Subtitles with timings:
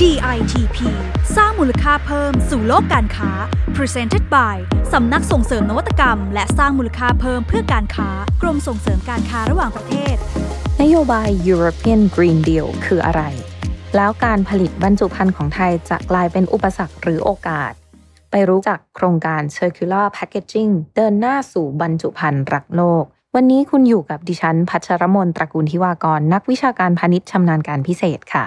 [0.00, 0.78] DITP
[1.36, 3.30] สร้างมูลค่าเพิ่มสู่โลกการค้า
[3.76, 4.56] Presented by
[4.92, 8.08] สำนักส่งเสริมนวัตกรรม และสร้างมูลค่าเพิ่มเพื่อการค้า
[8.42, 10.16] กรมส่งเสริมการค้าระหว่างประเทศ
[10.82, 13.22] นโยบาย European Green Deal คืออะไร
[13.96, 17.72] แล้วการผลิตบรรจุภัณฑ์ของไทยจะกลายเป็นอุปสรรคหรือโอกาส
[18.30, 23.04] ไปรู้จักโครงการ Circular Packaging เดินหน้าสู่บรรจุภัณฑ์รักโลก
[23.34, 28.46] วันนี้คุณอยู่กับดิฉัน พัชรมนตระกูลทิวากร นักวิชาการพาณิชย์ชำนาญการพิเศษค่ะ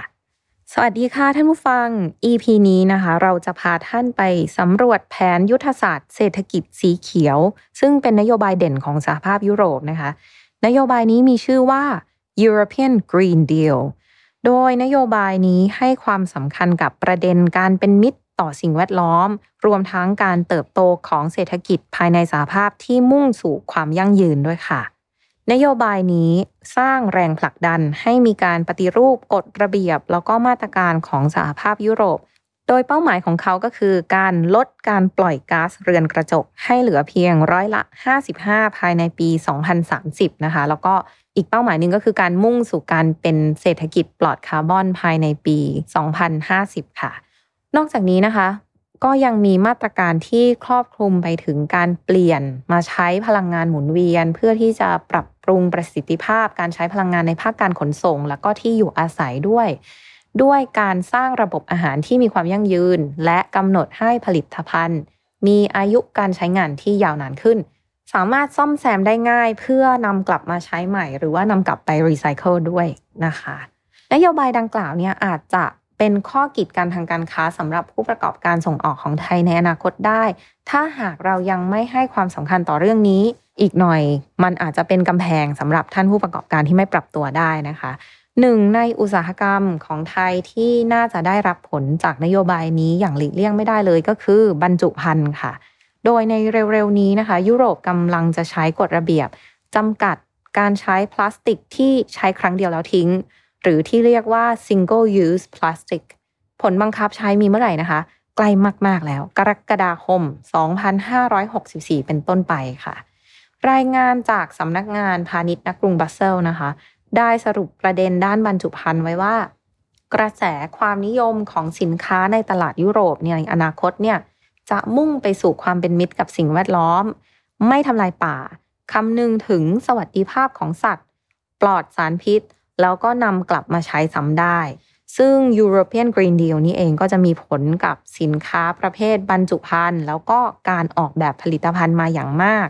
[0.78, 1.88] สวัสดีค่ะท่านผู้ฟัง
[2.26, 4.22] EP นี้นะคะ เราจะพาท่านไป
[4.58, 7.40] สำรวจแผนยุทธศาสตร์เศรษฐกิจสีเขียว
[7.80, 10.10] ซึ่งเป็นนโยบายเด่นของสหภาพยุโรปนะคะ
[10.66, 11.84] นโยบายนี้มีชื่อว่า
[12.46, 13.80] European Green Deal
[14.46, 19.30] โดยนโยบายนี้ให้ความสำคัญกับประเด็นการเป็นมิตรต่อสิ่งแวดล้อม
[19.66, 24.82] รวมทั้งการเติบโตของเศรษฐกิจภายในสหภาพที่มุ่งสู่ความยั่งยืนด้วยค่ะ
[25.52, 26.32] นโยบายนี้
[26.78, 32.20] สร้างแรงผลักดันให้มีการปฏิรูปกฎระเบียบ แล้วก็มาตรการของสหภาพยุโรป
[32.68, 37.82] โดยเป้าหมายของเขาก็คือ การลดการปล่อยก๊าซเรือนกระจก ให้เหลือเพียงร้อยละ
[38.30, 39.30] 55 ภายในปี
[39.88, 40.94] 2030 นะคะ แล้วก็
[41.36, 45.58] อีกเป้าหมายหนึ่งก็คือการมุ่งสู่การเป็นเศรษฐกิจปลอดคาร์บอนภายในปี
[46.30, 47.12] 2050 ค่ะ
[47.76, 48.48] นอกจากนี้นะคะ
[49.06, 59.68] ก็ยังมีมาตรการที่ครอบคลุมไปถึงการเปลี่ยนมาใช้พลังงานหมุนเวียน เพื่อที่จะปรับปรุงประสิทธิภาพ การใช้พลังงานในภาคการขนส่ง แล้วก็ที่อยู่อาศัยด้วย
[60.42, 65.02] ด้วยการสร้างระบบอาหารที่มีความยั่งยืน และกำหนดให้ผลิตภัณฑ์
[65.48, 67.58] มีอายุการใช้งานที่ยาวนานขึ้น
[68.14, 72.88] สามารถซ่อมแซมได้ง่ายเพื่อนำกลับมาใช้ใหม่ หรือว่านำกลับไปรีไซเคิลด้วย
[73.26, 73.58] นะคะ
[74.14, 75.64] นโยบายดังกล่าวเนี่ยอาจจะ
[75.98, 80.24] เป็นข้อกีดกันทางการค้าสำหรับผู้ประกอบการส่งออกของไทยในอนาคตได้
[80.70, 83.24] ถ้าหากเรายังไม่ให้ความสำคัญต่อเรื่องนี้
[83.62, 84.02] อีกหน่อย
[84.44, 87.92] มันอาจจะเป็นกำแพงสำหรับท่านผู้ประกอบการที่ไม่ปรับตัวได้นะคะ
[88.42, 95.54] หนึ่งในอุตสาหกรรมของไทยที่น่าจะได้รับผลจากนโยบายนี้อย่างหลีกเลี่ยงไม่ได้เลยก็คือบรรจุภัณฑ์ค่ะ
[96.06, 96.34] โดยใน
[96.72, 99.28] เร็วๆนี้นะคะ ยุโรปกำลังจะใช้กฎระเบียบ
[99.76, 100.16] จำกัด
[100.58, 103.10] การใช้พลาสติกที่ใช้ครั้งเดียวแล้วทิ้ง
[103.68, 106.04] หรือที่เรียกว่า single use plastic
[106.62, 108.00] ผลบังคับใช้มีเมื่อไหร่นะคะ
[108.38, 108.50] ใกล้
[108.88, 110.22] มาก ๆ แล้ว กรกฎาคม
[111.16, 112.54] 2564 เป็นต้นไป
[112.86, 112.96] ค่ะ
[113.70, 116.70] รายงานจากสำนักงานพาณิชย์นักรุงบรัสเซลนะคะ
[117.18, 119.36] ได้สรุปประเด็นด้านบรรจุภัณฑ์ไว้ว่า
[120.14, 120.44] กระแส
[120.78, 124.18] ความนิยมของสินค้าในตลาดยุโรปเนี่ยในอนาคตเนี่ย
[124.70, 127.06] จะมุ่งไปสู่ความเป็นมิตรกับสิ่งแวดล้อม
[127.68, 128.38] ไม่ทำลายป่า
[128.94, 131.08] คำนึงถึงสวัสดิภาพของสัตว์
[131.62, 132.42] ปลอดสารพิษ
[132.82, 134.60] แล้วก็นำกลับมาใช้ซ้ำได้
[135.18, 142.68] ซึ่ง European Green Deal นี้เองก็จะมีผลกับสินค้าประเภทบรรจุภัณฑ์แล้วก็การออกแบบผลิตภัณฑ์มาอย่างมาก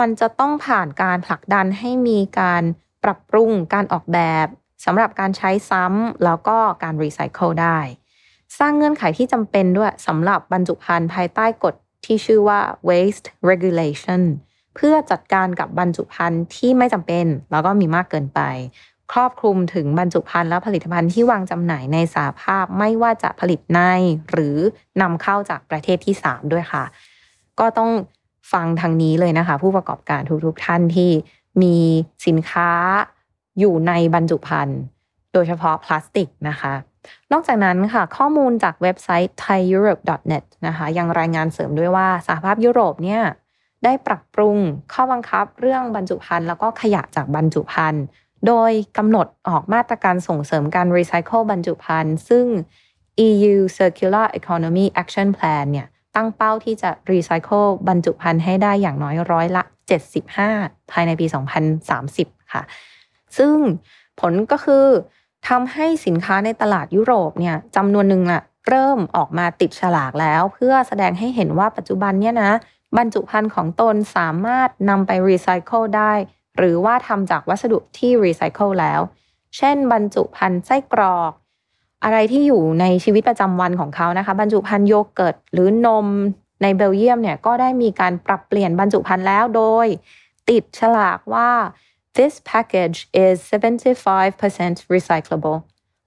[0.00, 2.62] มันจะต้องผ่านการผลักดันให้มีการ
[3.04, 4.46] ปรับปรุงการออกแบบ
[4.84, 7.78] สำหรับการใช้ซ้ำแล้วก็การรีไซเคิลได้
[8.58, 11.74] สร้างเงื่อนไขที่จำเป็นด้วยสำหรับบรรจุภัณฑ์ภายใต้กฎ
[12.04, 14.22] ที่ชื่อว่า waste regulation
[14.74, 18.40] เพื่อจัดการกับบรรจุภัณฑ์ที่ไม่จำเป็น แล้วก็มีมากเกินไป
[19.12, 23.80] ครอบคลุมถึงบรรจุภัณฑ์และผลิตภัณฑ์ที่วางจำหน่ายในสาภาพไม่ว่าจะผลิตใน
[24.30, 24.56] หรือ
[25.00, 26.84] นำเข้าจากประเทศที่ 3 ด้วยค่ะ
[27.60, 27.90] ก็ต้อง
[28.52, 31.10] ฟังทางนี้เลยนะคะ ผู้ประกอบการทุกๆท่านที่
[31.62, 31.76] มี
[32.26, 32.70] สินค้า
[33.58, 34.80] อยู่ในบรรจุภัณฑ์
[35.32, 36.72] โดยเฉพาะพลาสติกนะคะ
[37.32, 43.22] นอกจากนั้นค่ะ ข้อมูลจากเว็บไซต์ thaieurope.net นะคะยังรายงานเสริมด้วยว่าสหภาพยุโรปเนี่ย
[43.84, 44.56] ได้ปรับปรุง
[44.92, 48.04] ข้อบังคับเรื่องบรรจุภัณฑ์แล้วก็ขยะจากบรรจุภัณฑ์
[48.46, 52.46] โดยกำหนดออกมาตรการส่งเสริมการรีไซเคิลบรรจุภัณฑ์ซึ่ง
[53.28, 55.86] EU Circular Economy Action Plan เนี่ย
[56.16, 59.62] ตั้งเป้าที่จะรีไซเคิลบรรจุภัณฑ์ให้ได้อย่างน้อยร้อยละ
[60.26, 61.26] 75 ภายในปี
[61.88, 62.62] 2030 ค่ะ
[63.36, 63.56] ซึ่ง
[64.20, 64.86] ผลก็คือ
[65.48, 72.52] ทำให้สินค้าในตลาดยุโรปเนี่ยจำนวนหนึ่งอะเริ่มออกมาติดฉลากแล้ว เพื่อแสดงให้เห็นว่าปัจจุบันเนี่ยนะ
[72.96, 76.12] บรรจุภัณฑ์ของตนสามารถนำไปรีไซเคิลได้
[76.60, 79.00] หรือว่าทำจากวัสดุที่รีไซเคิลแล้ว
[79.56, 81.32] เช่น บรรจุภัณฑ์ไส้กรอก
[82.04, 86.06] อะไรที่อยู่ในชีวิตประจำวันของเขานะคะ บรรจุภัณฑ์โยเกิร์ตหรือนม
[86.62, 89.86] ในเบลเยียมเนี่ยก็ได้มีการปรับเปลี่ยนบรรจุภัณฑ์แล้วโดย
[90.50, 91.50] ติดฉลากว่า
[92.16, 93.36] this package is
[94.20, 95.58] 75% recyclable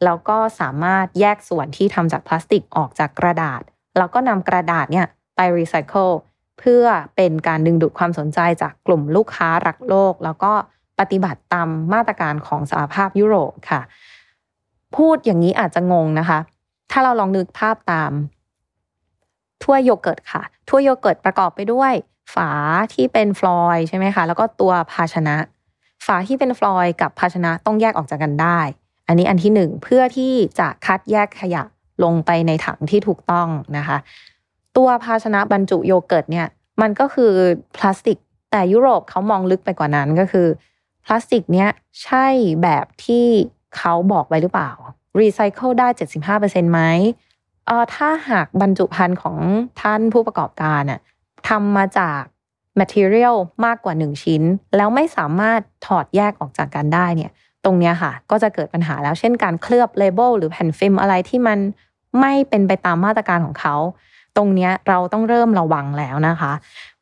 [0.06, 3.62] แล้วก็สามารถแยกส่วนที่ทำจากพลาสติกออกจากกระดาษ
[3.98, 6.10] แล้วก็นำกระดาษเนี่ยไปรีไซเคิล
[6.60, 6.86] เพื่อ
[7.16, 10.54] เป็นการดึงดูดความสนใจจากกลุ่มลูกค้ารักโลก แล้วก็
[11.00, 13.82] ปฏิบัติตามมาตรการของสหภาพยุโรปค่ะ
[14.96, 16.40] พูดอย่างนี้อาจจะงงนะคะ
[16.92, 18.12] ถ้าเราลองนึกภาพตาม
[19.64, 21.94] ถ้วยโยเกิร์ตค่ะ ถ้วยโยเกิร์ตประกอบไปด้วย
[22.36, 22.52] ฝา
[22.94, 25.36] ที่เป็นฟลอยใช่ไหมคะ แล้วก็ตัวภาชนะ
[26.06, 28.60] ฝาที่เป็นฟลอยกับภาชนะต้องแยกออกจากกันได้
[29.08, 31.64] อันนี้อันที่หนึ่งเพื่อที่จะคัดแยกขยะ
[32.04, 33.48] ลงไปในถังที่ถูกต้อง
[33.78, 33.98] นะคะ
[34.78, 36.48] ตัวภาชนะบรรจุโยเกิร์ตเนี่ย
[36.82, 37.32] มันก็คือ
[37.76, 38.18] พลาสติก
[38.52, 40.48] แต่ยุโรปเขามองลึกไปกว่านั้นก็คือ
[41.06, 41.70] พลาสติกเนี้ย
[42.04, 42.28] ใช่
[42.64, 43.28] แบบที่
[43.78, 44.72] เขาบอกไว้หรือเปล่า
[45.20, 45.88] รีไซเคิลได้
[46.30, 46.82] 75%ไหม
[47.68, 49.38] เออถ้าหากบรรจุภัณฑ์ของ
[49.82, 51.00] ท่านผู้ประกอบการน่ะ
[51.50, 52.22] ทำมาจาก
[52.80, 53.36] material
[53.66, 54.42] มากกว่า 1 ชิ้น
[54.76, 57.32] แล้วไม่สามารถถอดแยกออกจากกันได้เนี่ย
[57.66, 61.60] ตรงเนี้ยค่ะ ก็จะเกิดปัญหาแล้วเช่นการเคลือบเลเบลหรือแผ่นฟิล์มอะไรที่มัน
[62.20, 63.76] ไม่เป็นไปตามมาตรการของเขา
[64.38, 66.54] ตรงเนี้ยเราต้องเริ่มระวังแล้วนะคะ